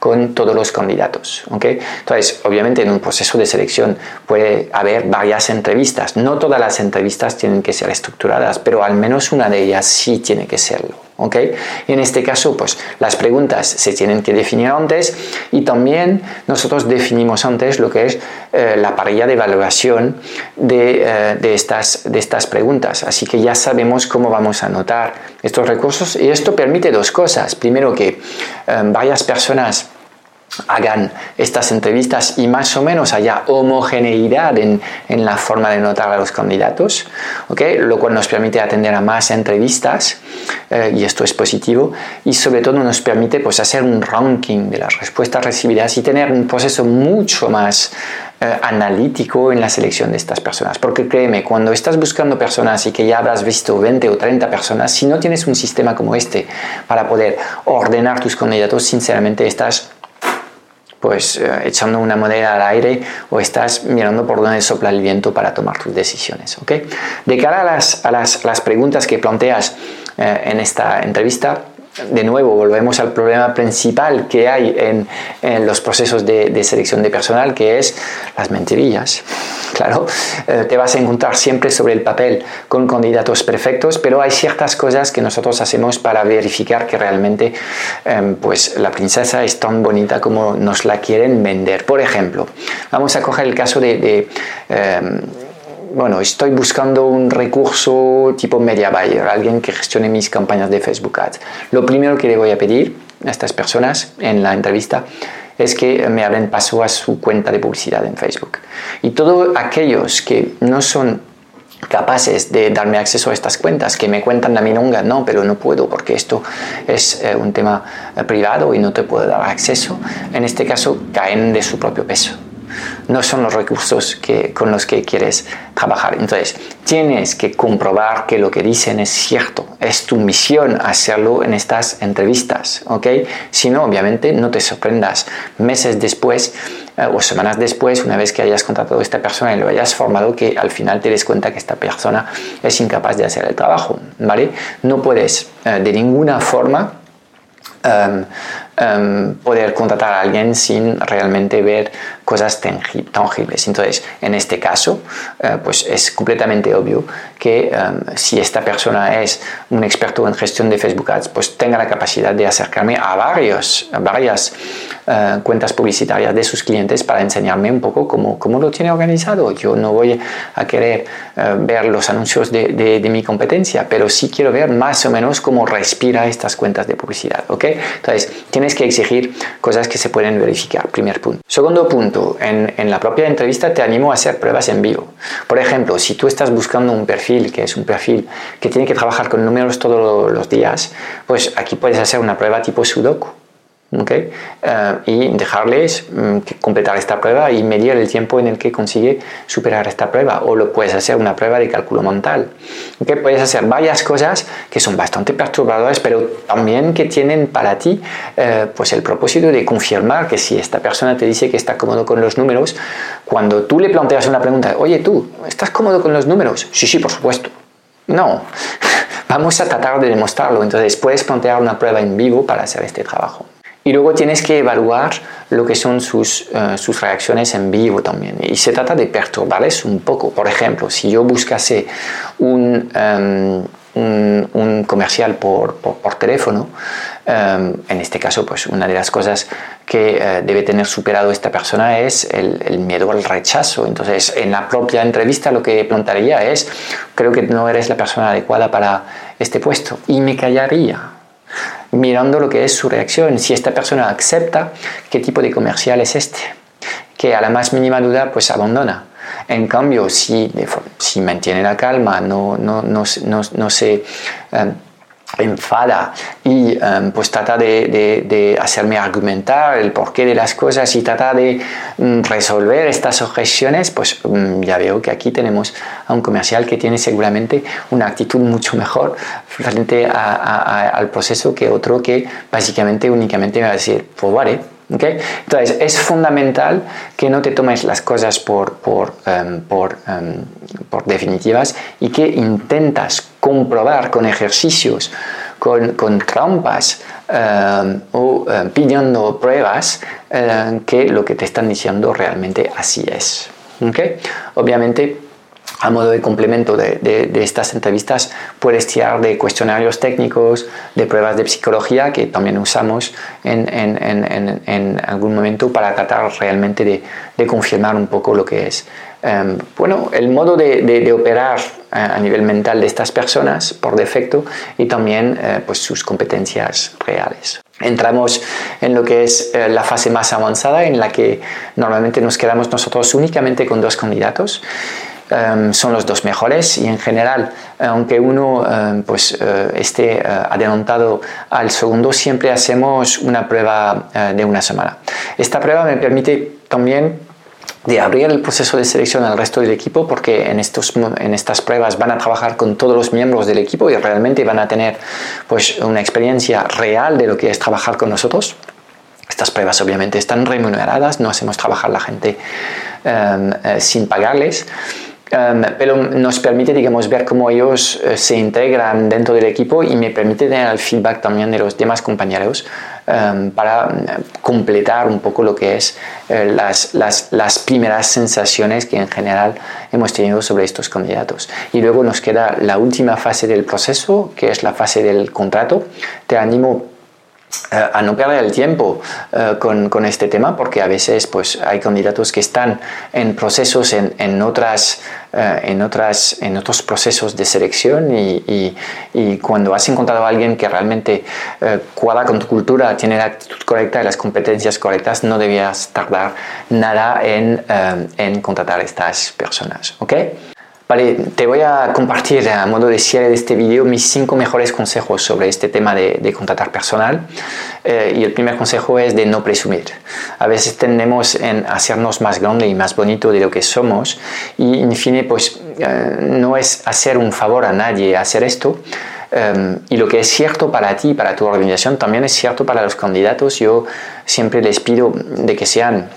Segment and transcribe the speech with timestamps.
[0.00, 1.44] con todos los candidatos.
[1.50, 1.78] ¿okay?
[2.00, 6.16] Entonces, obviamente en un proceso de selección puede haber varias entrevistas.
[6.16, 10.18] No todas las entrevistas tienen que ser estructuradas, pero al menos una de ellas sí
[10.18, 11.09] tiene que serlo.
[11.86, 15.16] Y en este caso, pues las preguntas se tienen que definir antes
[15.52, 18.18] y también nosotros definimos antes lo que es
[18.52, 20.16] eh, la parrilla de evaluación
[20.56, 23.04] de, eh, de, estas, de estas preguntas.
[23.04, 27.54] Así que ya sabemos cómo vamos a anotar estos recursos y esto permite dos cosas.
[27.54, 28.18] Primero, que eh,
[28.84, 29.90] varias personas
[30.66, 36.10] hagan estas entrevistas y más o menos haya homogeneidad en, en, la forma de notar
[36.10, 37.06] a los candidatos,
[37.48, 37.78] ¿okay?
[37.78, 40.18] lo cual nos permite atender a más entrevistas
[40.70, 41.92] eh, y esto es positivo
[42.24, 46.32] y sobre todo nos permite pues, hacer un ranking de las respuestas recibidas y tener
[46.32, 47.92] un proceso mucho más
[48.40, 50.78] eh, analítico en la selección de estas personas.
[50.78, 54.90] Porque créeme, cuando estás buscando personas y que ya has visto 20 o 30 personas,
[54.90, 56.46] si no tienes un sistema como este
[56.88, 59.90] para poder ordenar tus candidatos, sinceramente estás
[61.00, 65.32] pues eh, echando una moneda al aire o estás mirando por dónde sopla el viento
[65.32, 66.58] para tomar tus decisiones.
[66.58, 66.86] ¿okay?
[67.24, 69.76] De cara a las, a las, las preguntas que planteas
[70.18, 71.62] eh, en esta entrevista,
[72.10, 77.52] de nuevo, volvemos al problema principal que hay en, los procesos de, selección de personal,
[77.52, 77.96] que es
[78.36, 79.22] las mentirillas.
[79.74, 80.06] Claro,
[80.46, 84.76] eh, te vas a encontrar siempre sobre el papel con candidatos perfectos, pero hay ciertas
[84.76, 87.52] cosas que nosotros hacemos para verificar que realmente
[88.04, 91.84] eh, pues, la princesa es tan bonita como nos la quieren vender.
[91.84, 92.46] Por ejemplo,
[92.90, 94.28] vamos a coger el caso de...
[94.68, 95.20] eh,
[95.92, 101.18] bueno, estoy buscando un recurso tipo media buyer, alguien que gestione mis campañas de Facebook
[101.20, 101.40] Ads.
[101.72, 105.04] Lo primero que le voy a pedir a estas personas en la entrevista
[105.58, 108.58] es que me abren paso a su cuenta de publicidad en Facebook.
[109.02, 111.20] Y todos aquellos que no son
[111.88, 115.56] capaces de darme acceso a estas cuentas, que me cuentan la minonga, no, pero no
[115.56, 116.42] puedo porque esto
[116.86, 117.84] es eh, un tema
[118.16, 119.98] eh, privado y no te puedo dar acceso,
[120.32, 122.36] en este caso caen de su propio peso
[123.08, 126.16] no son los recursos que, con los que quieres trabajar.
[126.18, 129.66] Entonces, tienes que comprobar que lo que dicen es cierto.
[129.80, 133.06] Es tu misión hacerlo en estas entrevistas, ¿ok?
[133.50, 135.26] Si no, obviamente, no te sorprendas
[135.58, 136.54] meses después
[136.96, 139.94] eh, o semanas después, una vez que hayas contratado a esta persona y lo hayas
[139.94, 142.26] formado, que al final te des cuenta que esta persona
[142.62, 144.50] es incapaz de hacer el trabajo, ¿vale?
[144.82, 146.92] No puedes eh, de ninguna forma
[147.84, 148.24] um,
[148.80, 151.92] um, poder contratar a alguien sin realmente ver
[152.24, 153.66] cosas tangibles.
[153.66, 155.02] Entonces, en este caso,
[155.42, 157.04] uh, pues es completamente obvio
[157.38, 161.76] que um, si esta persona es un experto en gestión de Facebook Ads, pues tenga
[161.76, 164.52] la capacidad de acercarme a, varios, a varias
[165.06, 169.50] uh, cuentas publicitarias de sus clientes para enseñarme un poco cómo, cómo lo tiene organizado.
[169.52, 170.20] Yo no voy
[170.54, 171.04] a querer
[171.36, 175.10] uh, ver los anuncios de, de, de, mi competencia, pero sí quiero ver más o
[175.10, 177.44] menos cómo respira estas cuentas de publicidad.
[177.48, 177.64] ¿ok?
[177.96, 181.40] Entonces, tienes que exigir cosas que se pueden verificar, primer punto.
[181.46, 185.08] Segundo punto, en, en, la propia entrevista te animo a hacer pruebas en vivo.
[185.46, 188.28] Por ejemplo, si tú estás buscando un perfil que es un perfil
[188.60, 190.92] que tiene que trabajar con números todos los días,
[191.26, 193.39] pues aquí puedes hacer una prueba tipo Sudoku
[193.92, 194.30] ¿okay?
[194.62, 199.18] Uh, y dejarles um, completar esta prueba y medir el tiempo en el que consigue
[199.46, 202.50] superar esta prueba o lo puedes hacer una prueba de cálculo mental
[203.00, 203.16] ¿okay?
[203.16, 208.00] puedes hacer varias cosas que son bastante perturbadoras pero también que tienen para ti
[208.36, 212.06] uh, pues el propósito de confirmar que si esta persona te dice que está cómodo
[212.06, 212.76] con los números
[213.24, 216.68] cuando tú le planteas una pregunta oye tú ¿estás cómodo con los números?
[216.70, 217.50] sí, sí, por supuesto
[218.06, 218.42] no,
[219.28, 223.02] vamos a tratar de demostrarlo entonces puedes plantear una prueba en vivo para hacer este
[223.02, 223.46] trabajo
[223.82, 225.12] y luego tienes que evaluar
[225.50, 228.36] lo que son sus, uh, sus, reacciones en vivo también.
[228.42, 230.30] Y se trata de perturbarles un poco.
[230.30, 231.86] Por ejemplo, si yo buscase
[232.38, 233.64] un, um,
[234.52, 236.68] un, comercial por, por, teléfono,
[237.26, 239.48] um, en este caso, pues una de las cosas
[239.86, 243.86] que uh, debe tener superado esta persona es el, el, miedo al rechazo.
[243.86, 246.68] Entonces, en la propia entrevista lo que plantearía es,
[247.14, 249.04] creo que no eres la persona adecuada para
[249.38, 249.98] este puesto.
[250.06, 251.19] Y me callaría
[251.92, 254.72] mirando lo que es su reacción, si esta persona acepta
[255.10, 256.38] qué tipo de comercial es este,
[257.16, 259.04] que a la más mínima duda pues abandona.
[259.48, 260.50] En cambio, si,
[260.98, 264.04] si mantiene la calma, no, no, no, no, se...
[264.52, 264.72] Um,
[265.38, 266.12] enfada
[266.44, 271.02] y um, pues trata de, de, de, hacerme argumentar el porqué de las cosas y
[271.02, 271.60] trata de
[271.98, 275.74] um, resolver estas objeciones, pues um, ya veo que aquí tenemos
[276.06, 282.02] a un comercial que tiene seguramente una actitud mucho mejor frente al proceso que otro
[282.02, 284.60] que básicamente únicamente me va a decir, pues vale,
[284.90, 286.82] Entonces, es fundamental
[287.16, 289.62] que no te tomes las cosas por, por, em,
[290.08, 290.44] em,
[290.88, 295.12] por definitivas y que intentas comprobar con ejercicios,
[295.58, 298.44] con, trampas em, o
[298.74, 300.00] pidiendo pruebas
[300.86, 303.48] que lo que te están diciendo realmente así es.
[304.54, 305.29] Obviamente,
[305.80, 311.48] a modo de complemento de, estas entrevistas, puedes tirar de cuestionarios técnicos, de pruebas de
[311.48, 318.44] psicología que también usamos en, algún momento para tratar realmente de, confirmar un poco lo
[318.44, 318.86] que es.
[319.22, 324.44] Em, bueno, el modo de, operar eh, a nivel mental de estas personas por defecto
[324.78, 327.60] y también eh, pues sus competencias reales.
[327.80, 328.42] Entramos
[328.82, 331.40] en lo que es eh, la fase más avanzada en la que
[331.76, 334.62] normalmente nos quedamos nosotros únicamente con dos candidatos
[335.30, 340.22] Em, son los dos mejores y en general, aunque uno em, pues, eh, esté eh,
[340.24, 341.20] adelantado
[341.50, 344.96] al segundo, siempre hacemos una prueba eh, de una semana.
[345.38, 347.20] Esta prueba me permite también
[347.86, 351.60] de abrir el proceso de selección al resto del equipo porque en, estos, en estas
[351.60, 354.98] pruebas van a trabajar con todos los miembros del equipo y realmente van a tener
[355.46, 358.56] pues, una experiencia real de lo que es trabajar con nosotros.
[359.28, 362.36] Estas pruebas obviamente están remuneradas, no hacemos trabajar la gente
[363.04, 364.66] em, sin pagarles
[365.32, 369.94] Em, pero nos permite, digamos, ver cómo ellos eh, se integran dentro del equipo y
[369.94, 372.66] me permite tener el feedback también de los demás compañeros
[373.06, 375.96] em, para eh, completar un poco lo que es
[376.28, 379.54] eh, las, las, las, primeras sensaciones que en general
[379.92, 381.48] hemos tenido sobre estos candidatos.
[381.72, 385.84] Y luego nos queda la última fase del proceso, que es la fase del contrato.
[386.26, 386.89] Te animo
[387.72, 389.00] eh, a no perder el tiempo
[389.32, 392.80] eh, con, con, este tema porque a veces pues, hay candidatos que están
[393.12, 395.00] en procesos en, en otras,
[395.32, 398.76] eh, en, otras, en otros procesos de selección y,
[399.12, 401.24] y, cuando has encontrado a alguien que realmente
[401.94, 406.34] cuadra con tu cultura, tiene la actitud correcta y las competencias correctas, no debías tardar
[406.68, 407.64] nada en,
[408.16, 409.94] en contratar a estas personas.
[409.98, 410.12] ¿ok?
[410.90, 414.72] Vale, te voy a compartir a modo de cierre de este vídeo mis cinco mejores
[414.72, 417.28] consejos sobre este tema de, de contratar personal.
[417.84, 419.84] Eh, y el primer consejo es de no presumir.
[420.40, 424.18] A veces tendemos en hacernos más grande y más bonito de lo que somos
[424.58, 428.80] y en fin, pues eh, no es hacer un favor a nadie hacer esto,
[429.32, 432.82] Em, y lo que es cierto para ti, para tu organización, también es cierto para
[432.82, 433.60] los candidatos.
[433.60, 433.84] Yo
[434.24, 436.10] siempre les pido de que sean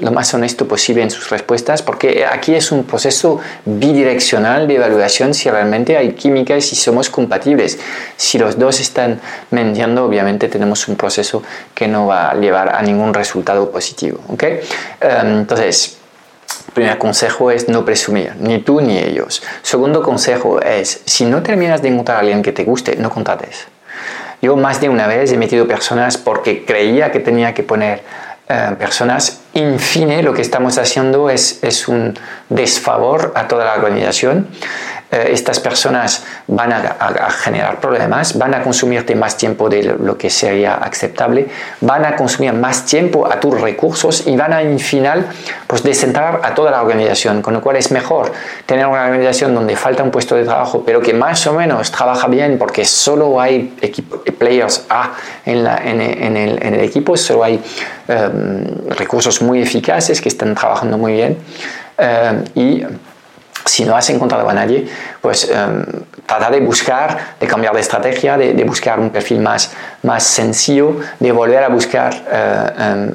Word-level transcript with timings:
lo 0.00 0.10
más 0.10 0.34
honesto 0.34 0.66
posible 0.66 1.02
en 1.02 1.10
sus 1.10 1.30
respuestas, 1.30 1.82
porque 1.82 2.26
aquí 2.26 2.54
es 2.54 2.72
un 2.72 2.84
proceso 2.84 3.38
bidireccional 3.64 4.66
de 4.66 4.76
evaluación 4.76 5.32
si 5.32 5.48
realmente 5.48 5.96
hay 5.96 6.12
química 6.12 6.56
y 6.56 6.60
si 6.60 6.74
somos 6.74 7.08
compatibles. 7.08 7.78
Si 8.16 8.36
los 8.36 8.58
dos 8.58 8.80
están 8.80 9.20
mintiendo, 9.50 10.04
obviamente 10.04 10.48
tenemos 10.48 10.88
un 10.88 10.96
proceso 10.96 11.42
que 11.72 11.86
no 11.86 12.08
va 12.08 12.30
a 12.30 12.34
llevar 12.34 12.74
a 12.74 12.82
ningún 12.82 13.14
resultado 13.14 13.70
positivo. 13.70 14.18
¿okay? 14.28 14.60
Em, 15.00 15.38
entonces, 15.38 15.95
Primer 16.74 16.98
consejo 16.98 17.50
es 17.50 17.68
no 17.68 17.84
presumir, 17.84 18.34
ni 18.38 18.58
tú 18.58 18.80
ni 18.80 18.98
ellos. 18.98 19.42
Segundo 19.62 20.02
consejo 20.02 20.60
es, 20.60 21.02
si 21.04 21.24
no 21.24 21.42
terminas 21.42 21.82
de 21.82 21.88
encontrar 21.88 22.18
a 22.18 22.20
alguien 22.20 22.42
que 22.42 22.52
te 22.52 22.64
guste, 22.64 22.96
no 22.96 23.10
contrates. 23.10 23.66
Yo 24.42 24.56
más 24.56 24.80
de 24.80 24.88
una 24.88 25.06
vez 25.06 25.32
he 25.32 25.38
metido 25.38 25.66
personas 25.66 26.18
porque 26.18 26.64
creía 26.64 27.10
que 27.10 27.20
tenía 27.20 27.54
que 27.54 27.62
poner 27.62 28.02
eh, 28.48 28.76
personas. 28.78 29.40
En 29.54 29.80
fin, 29.80 30.24
lo 30.24 30.32
que 30.32 30.42
estamos 30.42 30.78
haciendo 30.78 31.30
es, 31.30 31.64
es 31.64 31.88
un 31.88 32.14
desfavor 32.48 33.32
a 33.34 33.48
toda 33.48 33.64
la 33.64 33.74
organización 33.74 34.48
eh, 35.16 35.32
estas 35.32 35.60
personas 35.60 36.24
van 36.46 36.72
a, 36.72 37.30
generar 37.30 37.80
problemas, 37.80 38.36
van 38.36 38.54
a 38.54 38.62
consumirte 38.62 39.14
más 39.14 39.36
tiempo 39.36 39.68
de 39.68 39.82
lo 39.82 40.18
que 40.18 40.28
sería 40.28 40.74
aceptable, 40.74 41.48
van 41.80 42.04
a 42.04 42.16
consumir 42.16 42.52
más 42.52 42.84
tiempo 42.84 43.26
a 43.26 43.40
tus 43.40 43.58
recursos 43.58 44.26
y 44.26 44.36
van 44.36 44.52
a, 44.52 44.60
en 44.60 44.78
final, 44.78 45.26
pues 45.66 45.82
descentrar 45.82 46.40
a 46.42 46.54
toda 46.54 46.70
la 46.70 46.82
organización, 46.82 47.40
con 47.40 47.54
lo 47.54 47.62
cual 47.62 47.76
es 47.76 47.90
mejor 47.90 48.32
tener 48.66 48.86
una 48.86 49.04
organización 49.04 49.54
donde 49.54 49.74
falta 49.76 50.02
un 50.02 50.10
puesto 50.10 50.34
de 50.34 50.44
trabajo, 50.44 50.82
pero 50.84 51.00
que 51.00 51.14
más 51.14 51.46
o 51.46 51.54
menos 51.54 51.90
trabaja 51.90 52.28
bien 52.28 52.58
porque 52.58 52.84
solo 52.84 53.40
hay 53.40 53.74
players 54.38 54.84
A 54.90 55.12
en, 55.46 55.66
en, 55.66 56.36
el, 56.36 56.80
equipo, 56.80 57.16
solo 57.16 57.44
hay 57.44 57.62
em, 58.08 58.88
recursos 58.90 59.40
muy 59.40 59.62
eficaces 59.62 60.20
que 60.20 60.28
están 60.28 60.54
trabajando 60.54 60.98
muy 60.98 61.12
bien 61.12 61.38
em, 61.96 62.44
y 62.54 62.84
si 63.66 63.84
no 63.84 63.96
has 63.96 64.08
encontrado 64.10 64.48
a 64.48 64.54
nadie, 64.54 64.86
pues 65.20 65.50
um, 65.50 65.82
trata 66.24 66.50
de 66.50 66.60
buscar, 66.60 67.36
de 67.38 67.46
cambiar 67.46 67.74
de 67.74 67.80
estrategia, 67.80 68.36
de, 68.36 68.64
buscar 68.64 68.98
un 68.98 69.10
perfil 69.10 69.40
más, 69.40 69.72
más 70.02 70.22
sencillo, 70.22 71.00
de 71.18 71.32
volver 71.32 71.62
a 71.62 71.68
buscar 71.68 72.14
eh, 72.30 73.14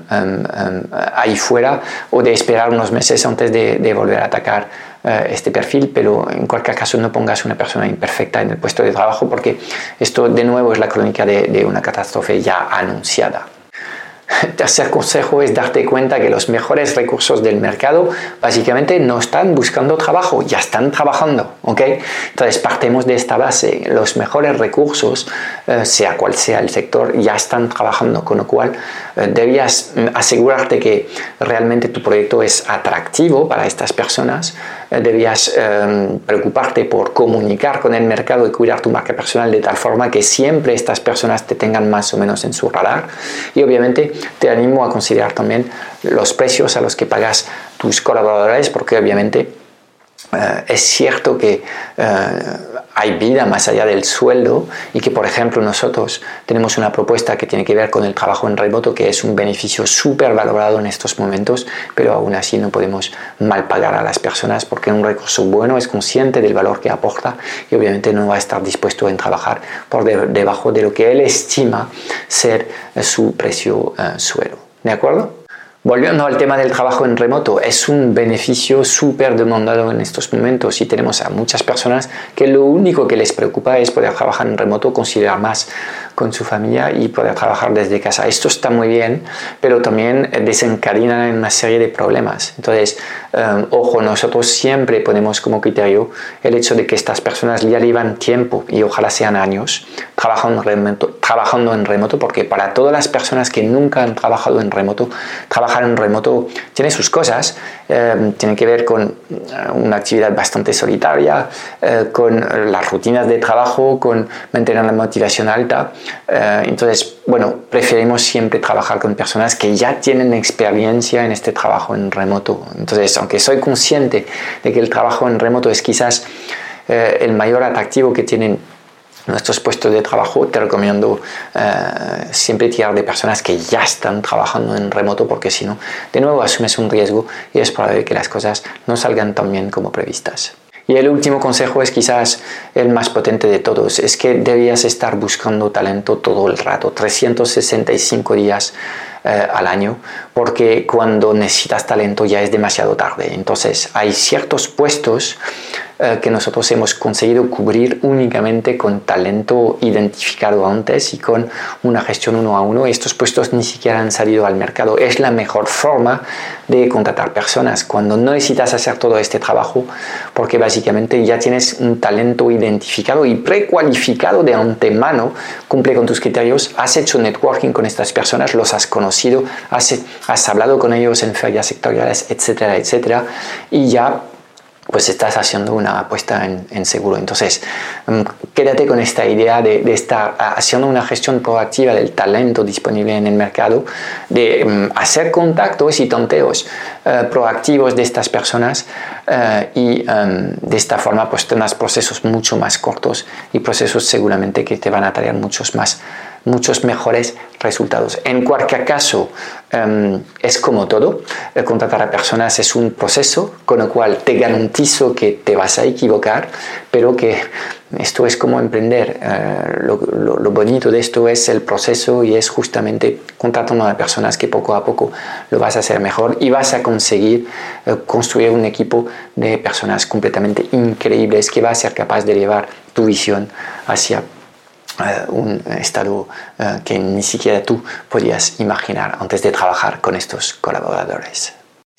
ahí 1.16 1.36
fuera 1.36 1.82
o 2.10 2.22
de 2.22 2.34
esperar 2.34 2.70
unos 2.70 2.92
meses 2.92 3.26
antes 3.26 3.52
de, 3.52 3.94
volver 3.94 4.20
a 4.20 4.26
atacar 4.26 4.68
eh, 5.04 5.28
este 5.32 5.52
perfil, 5.52 5.92
pero 5.94 6.30
en 6.30 6.48
cualquier 6.48 6.76
caso 6.76 6.98
no 6.98 7.12
pongas 7.12 7.44
una 7.46 7.56
persona 7.56 7.88
imperfecta 7.88 8.42
en 8.42 8.52
el 8.52 8.58
puesto 8.58 8.84
de 8.84 8.92
trabajo 8.92 9.30
porque 9.30 9.60
esto 10.00 10.30
de 10.30 10.44
nuevo 10.44 10.74
es 10.74 10.80
la 10.80 10.88
crónica 10.88 11.26
de 11.26 11.66
una 11.66 11.82
catástrofe 11.82 12.42
ya 12.42 12.68
anunciada. 12.72 13.51
Tercer 14.56 14.89
consejo 14.89 15.41
es 15.41 15.54
darte 15.54 15.86
cuenta 15.86 16.20
que 16.20 16.30
los 16.30 16.50
mejores 16.50 16.96
recursos 16.96 17.44
del 17.44 17.58
mercado 17.58 18.10
básicamente 18.39 19.00
no 19.00 19.20
están 19.20 19.56
buscando 19.56 19.98
trabajo, 19.98 20.41
ya 20.41 20.60
están 20.60 20.91
trabajando, 20.91 21.56
¿ok? 21.63 21.82
Entonces 22.30 22.58
partemos 22.60 23.06
de 23.06 23.15
esta 23.15 23.38
base, 23.38 23.84
los 23.88 24.17
mejores 24.17 24.58
recursos, 24.58 25.28
eh, 25.67 25.86
sea 25.86 26.17
cual 26.17 26.34
sea 26.36 26.60
el 26.60 26.70
sector, 26.70 27.17
ya 27.20 27.36
están 27.36 27.70
trabajando, 27.70 28.24
con 28.24 28.38
lo 28.38 28.48
cual 28.48 28.74
eh, 29.15 29.30
debías 29.34 29.94
mm, 29.96 30.08
asegurarte 30.13 30.80
que 30.80 31.10
realmente 31.39 31.89
tu 31.89 32.02
proyecto 32.02 32.41
es 32.44 32.70
atractivo 32.70 33.48
para 33.48 33.65
estas 33.65 33.94
personas, 33.94 34.56
debías 35.00 35.54
em, 35.56 36.20
preocuparte 36.20 36.84
por 36.84 37.14
comunicar 37.14 37.80
con 37.80 37.94
el 37.94 38.04
mercado 38.04 38.46
y 38.46 38.52
cuidar 38.52 38.82
tu 38.82 38.90
marca 38.90 39.14
personal 39.14 39.50
de 39.50 39.62
tal 39.62 39.78
forma 39.78 40.12
que 40.12 40.22
siempre 40.22 40.74
estas 40.74 41.00
personas 41.00 41.48
te 41.48 41.56
tengan 41.56 41.90
más 41.90 42.14
o 42.14 42.18
menos 42.18 42.44
en 42.44 42.52
su 42.52 42.70
radar. 42.70 43.08
Y 43.56 43.64
obviamente 43.64 44.12
te 44.38 44.50
animo 44.50 44.84
a 44.84 44.90
considerar 44.90 45.32
también 45.32 45.70
los 46.04 46.34
precios 46.34 46.76
a 46.76 46.82
los 46.82 46.96
que 46.96 47.06
pagas 47.06 47.48
tus 47.78 48.02
colaboradores 48.02 48.70
porque 48.70 48.98
obviamente 48.98 49.61
eh, 50.34 50.63
es 50.67 50.82
cierto 50.82 51.38
que 51.38 51.63
eh, 51.98 52.39
hay 52.96 53.17
vida 53.17 53.46
más 53.46 53.67
allá 53.67 53.86
del 53.86 54.04
sueldo 54.04 54.67
y 54.94 55.00
que, 55.00 55.12
por 55.12 55.26
ejemplo, 55.26 55.62
nosotros 55.62 56.22
tenemos 56.46 56.78
una 56.78 56.91
propuesta 56.91 57.38
que 57.38 57.48
tiene 57.48 57.65
que 57.65 57.76
ver 57.76 57.89
con 57.89 58.06
el 58.06 58.13
trabajo 58.13 58.48
en 58.48 58.58
remoto, 58.58 58.94
que 58.94 59.10
es 59.10 59.24
un 59.24 59.36
beneficio 59.36 59.86
súper 59.86 60.34
valorado 60.34 60.80
en 60.80 60.86
estos 60.86 61.20
momentos, 61.20 61.67
pero 61.96 62.13
aún 62.13 62.36
así 62.36 62.58
no 62.58 62.70
podemos 62.70 63.12
mal 63.39 63.67
pagar 63.67 63.94
a 63.94 64.04
las 64.04 64.20
personas 64.20 64.65
porque 64.65 64.91
un 64.91 65.04
recurso 65.04 65.44
bueno 65.46 65.78
es 65.78 65.88
consciente 65.88 66.41
del 66.41 66.54
valor 66.54 66.80
que 66.80 66.89
aporta 66.89 67.38
y 67.70 67.76
obviamente 67.76 68.13
no 68.13 68.28
va 68.28 68.36
a 68.36 68.39
estar 68.39 68.62
dispuesto 68.63 69.08
a 69.08 69.17
trabajar 69.17 69.62
por 69.89 70.04
debajo 70.04 70.72
de 70.72 70.82
lo 70.82 70.94
que 70.94 71.12
él 71.12 71.22
estima 71.22 71.89
ser 72.28 72.70
su 73.02 73.36
precio 73.36 73.78
uh, 73.78 74.17
suelo. 74.17 74.58
¿De 74.84 74.91
acuerdo? 74.91 75.41
Volviendo 75.84 76.28
al 76.28 76.38
tema 76.38 76.58
del 76.58 76.72
trabajo 76.72 77.06
en 77.06 77.17
remoto, 77.17 77.60
es 77.60 77.89
un 77.89 78.13
beneficio 78.13 78.86
súper 78.86 79.36
demandado 79.36 79.89
en 79.89 80.00
estos 80.00 80.32
momentos 80.32 80.80
y 80.80 80.86
tenemos 80.86 81.24
a 81.24 81.32
muchas 81.32 81.63
personas 81.63 82.08
que 82.36 82.46
lo 82.46 82.65
único 82.65 83.08
que 83.08 83.17
les 83.17 83.34
preocupa 83.34 83.80
es 83.80 83.89
poder 83.89 84.13
trabajar 84.13 84.46
en 84.46 84.60
remoto, 84.60 84.94
considerar 84.94 85.39
más 85.39 85.70
con 86.15 86.34
su 86.34 86.43
familia 86.43 86.91
y 86.91 87.08
poder 87.08 87.36
trabajar 87.36 87.74
desde 87.74 88.00
casa. 88.00 88.28
Esto 88.28 88.47
está 88.47 88.69
muy 88.69 88.88
bien, 88.88 89.24
pero 89.60 89.82
también 89.82 90.30
desencadena 90.45 91.30
una 91.30 91.50
serie 91.50 91.80
de 91.80 91.88
problemas. 91.88 92.54
Entonces, 92.58 92.97
eh, 93.34 93.65
ojo, 93.69 94.02
nosotros 94.02 94.47
siempre 94.47 95.00
ponemos 95.00 95.41
como 95.41 95.62
criterio 95.62 96.12
el 96.43 96.56
hecho 96.56 96.76
de 96.76 96.86
que 96.86 96.95
estas 96.95 97.21
personas 97.21 97.62
ya 97.62 97.80
llevan 97.80 98.17
tiempo 98.17 98.65
y 98.67 98.84
ojalá 98.84 99.10
sean 99.10 99.36
años 99.36 99.88
trabajando 100.15 100.62
en 100.62 100.65
remoto, 100.65 101.08
trabajando 101.19 101.74
en 101.74 101.86
remoto 101.86 102.19
porque 102.19 102.43
para 102.43 102.74
todas 102.74 102.91
las 102.91 103.08
personas 103.08 103.50
que 103.50 103.63
nunca 103.63 104.04
han 104.04 104.15
trabajado 104.15 104.60
en 104.62 104.69
remoto, 104.69 105.10
trabajar 105.47 105.84
en 105.84 105.97
remoto 105.97 106.47
tiene 106.74 106.91
sus 106.91 107.10
cosas, 107.10 107.58
eh, 107.88 108.34
tiene 108.38 108.56
que 108.56 108.65
ver 108.65 108.86
con 108.86 109.04
eh, 109.04 109.38
una 109.74 109.97
actividad 109.97 110.36
bastante 110.36 110.74
solitaria, 110.74 111.47
con 112.12 112.71
las 112.71 112.89
rutinas 112.91 113.28
de 113.28 113.38
trabajo, 113.38 114.00
con 114.00 114.28
mantener 114.52 114.86
la 114.86 114.91
motivación 114.91 115.50
alta. 115.50 115.91
Entonces, 116.28 117.18
bueno, 117.28 117.56
preferimos 117.70 118.22
siempre 118.22 118.60
trabajar 118.60 119.00
con 119.00 119.16
personas 119.16 119.56
que 119.56 119.76
ya 119.76 120.00
tienen 120.00 120.34
experiencia 120.34 121.26
en 121.26 121.32
este 121.32 121.52
trabajo 121.52 121.94
en 121.96 122.10
remoto. 122.10 122.66
Entonces, 122.78 123.16
aunque 123.18 123.40
soy 123.40 123.60
consciente 123.60 124.26
de 124.64 124.74
que 124.74 124.80
el 124.80 124.90
trabajo 124.90 125.28
en 125.28 125.40
remoto 125.40 125.70
es 125.70 125.82
quizás 125.82 126.26
eh, 126.88 127.18
el 127.22 127.34
mayor 127.34 127.64
atractivo 127.64 128.12
que 128.14 128.24
tienen 128.24 128.60
nuestros 129.28 129.60
puestos 129.60 129.94
de 129.94 130.02
trabajo, 130.02 130.48
te 130.48 130.60
recomiendo 130.60 131.22
eh, 131.54 132.28
siempre 132.32 132.70
tirar 132.70 132.94
de 132.94 133.04
personas 133.04 133.42
que 133.42 133.58
ya 133.58 133.84
están 133.84 134.22
trabajando 134.22 134.76
en 134.76 134.90
remoto 134.90 135.28
porque 135.28 135.52
si 135.52 135.66
no, 135.66 135.78
de 136.12 136.22
nuevo 136.22 136.42
asumes 136.42 136.78
un 136.78 136.90
riesgo 136.90 137.28
y 137.54 137.60
es 137.60 137.72
probable 137.72 138.04
que 138.04 138.14
las 138.14 138.30
cosas 138.30 138.64
no 138.88 138.98
salgan 138.98 139.34
tan 139.34 139.52
bien 139.52 139.70
como 139.70 139.92
previstas. 139.92 140.54
Y 140.92 140.98
el 140.98 141.08
último 141.08 141.40
consejo 141.40 141.82
es 141.82 141.90
quizás 141.90 142.42
el 142.76 142.90
más 142.90 143.08
potente 143.08 143.48
de 143.48 143.60
todos, 143.60 143.98
es 144.00 144.18
que 144.18 144.34
debías 144.34 144.84
estar 144.84 145.16
buscando 145.16 145.72
talento 145.72 146.18
todo 146.18 146.50
el 146.50 146.58
rato, 146.58 146.92
365 146.92 148.34
días 148.34 148.74
eh, 149.24 149.48
al 149.54 149.68
año, 149.68 150.00
porque 150.34 150.86
cuando 150.86 151.34
necesitas 151.34 151.88
talento 151.88 152.26
ya 152.26 152.42
es 152.42 152.52
demasiado 152.52 152.98
tarde. 152.98 153.34
Entonces 153.34 153.90
hay 153.94 154.12
ciertos 154.12 154.68
puestos 154.68 155.38
eh, 156.04 156.18
que 156.20 156.32
nosotros 156.32 156.72
hemos 156.72 156.96
conseguido 156.96 157.48
cubrir 157.48 158.00
únicamente 158.02 158.76
con 158.76 159.02
talento 159.02 159.78
identificado 159.82 160.66
antes 160.66 161.14
y 161.14 161.20
con 161.20 161.48
una 161.84 162.02
gestión 162.02 162.38
uno 162.38 162.58
a 162.58 162.62
uno. 162.62 162.88
Estos 162.88 163.14
puestos 163.14 163.54
ni 163.54 163.62
siquiera 163.62 164.00
han 164.00 164.12
salido 164.12 164.48
al 164.48 164.56
mercado. 164.56 164.98
Es 164.98 165.20
la 165.20 165.30
mejor 165.30 165.68
forma 165.68 166.24
de 166.68 166.90
contratar 166.90 167.34
personas 167.34 167.84
cuando 167.84 168.18
no 168.18 168.32
necesitas 168.32 168.74
hacer 168.74 168.98
todo 168.98 169.20
este 169.20 169.38
trabajo 169.38 169.86
porque 170.34 170.58
básicamente 170.58 171.24
ya 171.24 171.38
tienes 171.38 171.76
un 171.80 172.00
talento 172.00 172.50
identificado 172.50 173.24
y 173.24 173.36
precualificado 173.36 174.42
de 174.42 174.56
antemano, 174.56 175.34
cumple 175.68 175.94
con 175.94 176.08
tus 176.08 176.20
criterios, 176.20 176.72
has 176.78 176.98
hecho 176.98 177.20
networking 177.20 177.74
con 177.74 177.86
estas 177.86 178.12
personas, 178.12 178.56
los 178.56 178.74
has 178.74 178.88
conocido, 178.88 179.44
has, 179.70 180.00
has 180.26 180.50
hablado 180.50 180.80
con 180.80 180.94
ellos 180.94 181.22
en 181.22 181.36
ferias 181.36 181.68
sectoriales, 181.68 182.26
etcétera, 182.32 182.76
etcétera, 182.78 183.26
y 183.70 183.88
ya 183.88 184.24
pues 184.92 185.10
estás 185.10 185.38
haciendo 185.38 185.74
una 185.74 186.00
apuesta 186.00 186.46
en, 186.46 186.86
seguro. 186.86 187.18
Entonces, 187.18 187.62
mm, 188.08 188.22
quédate 188.54 188.86
con 188.86 189.00
esta 189.00 189.26
idea 189.26 189.62
de, 189.62 189.82
estar 189.94 190.36
haciendo 190.38 190.88
una 190.88 191.04
gestión 191.04 191.40
proactiva 191.40 191.94
del 191.94 192.12
talento 192.12 192.64
disponible 192.64 193.16
en 193.16 193.28
el 193.28 193.34
mercado, 193.34 193.86
de 194.30 194.66
mm, 194.66 194.98
hacer 194.98 195.32
contactos 195.32 196.00
y 196.00 196.08
tonteos 196.08 196.68
eh, 197.06 197.28
proactivos 197.32 197.96
de 197.96 198.04
estas 198.04 198.30
personas 198.30 198.86
eh, 199.28 199.70
y 199.76 200.10
em, 200.10 200.56
de 200.62 200.78
esta 200.78 200.98
forma 200.98 201.30
pues 201.30 201.48
tendrás 201.48 201.74
procesos 201.74 202.24
mucho 202.26 202.58
más 202.58 202.78
cortos 202.78 203.26
y 203.54 203.60
procesos 203.60 204.06
seguramente 204.06 204.64
que 204.64 204.78
te 204.78 204.90
van 204.90 205.04
a 205.04 205.14
traer 205.14 205.34
muchos 205.34 205.74
más 205.76 206.00
muchos 206.46 206.84
mejores 206.84 207.36
resultados. 207.60 208.20
En 208.24 208.44
cualquier 208.44 208.86
caso, 208.86 209.30
em, 209.70 210.22
es 210.42 210.58
como 210.58 210.88
todo, 210.88 211.22
contratar 211.66 212.02
a 212.02 212.10
personas 212.10 212.58
es 212.60 212.76
un 212.76 212.92
proceso, 212.92 213.56
con 213.66 213.80
lo 213.80 213.90
cual 213.90 214.18
te 214.24 214.38
garantizo 214.38 215.14
que 215.14 215.40
te 215.44 215.56
vas 215.56 215.78
a 215.80 215.86
equivocar, 215.86 216.50
pero 216.90 217.16
que 217.16 217.38
esto 217.98 218.26
es 218.26 218.38
como 218.38 218.60
emprender. 218.60 219.20
Eh, 219.22 219.84
lo, 219.84 220.52
bonito 220.52 220.92
de 220.92 221.00
esto 221.00 221.28
es 221.28 221.50
el 221.50 221.62
proceso 221.62 222.24
y 222.24 222.36
es 222.36 222.50
justamente 222.50 223.22
contratando 223.38 223.86
a 223.86 223.96
personas 223.96 224.38
que 224.38 224.48
poco 224.48 224.76
a 224.76 224.86
poco 224.86 225.12
lo 225.50 225.60
vas 225.60 225.76
a 225.76 225.80
hacer 225.80 226.00
mejor 226.00 226.38
y 226.40 226.50
vas 226.50 226.74
a 226.74 226.84
conseguir 226.84 227.48
eh, 227.86 227.96
construir 228.06 228.52
un 228.52 228.66
equipo 228.66 229.08
de 229.36 229.58
personas 229.58 230.06
completamente 230.06 230.66
increíbles 230.72 231.50
que 231.50 231.62
va 231.62 231.72
a 231.72 231.76
ser 231.76 231.94
capaz 231.94 232.24
de 232.26 232.36
llevar 232.36 232.68
tu 232.94 233.06
visión 233.06 233.50
hacia 233.88 234.20
eh, 234.20 234.41
un 235.30 235.64
estado 235.80 236.28
eh, 236.60 236.80
que 236.84 237.00
ni 237.00 237.24
siquiera 237.24 237.64
tú 237.64 237.84
podías 238.10 238.60
imaginar 238.60 239.18
antes 239.20 239.42
de 239.42 239.52
trabajar 239.52 240.02
con 240.02 240.16
estos 240.16 240.54
colaboradores. 240.54 241.61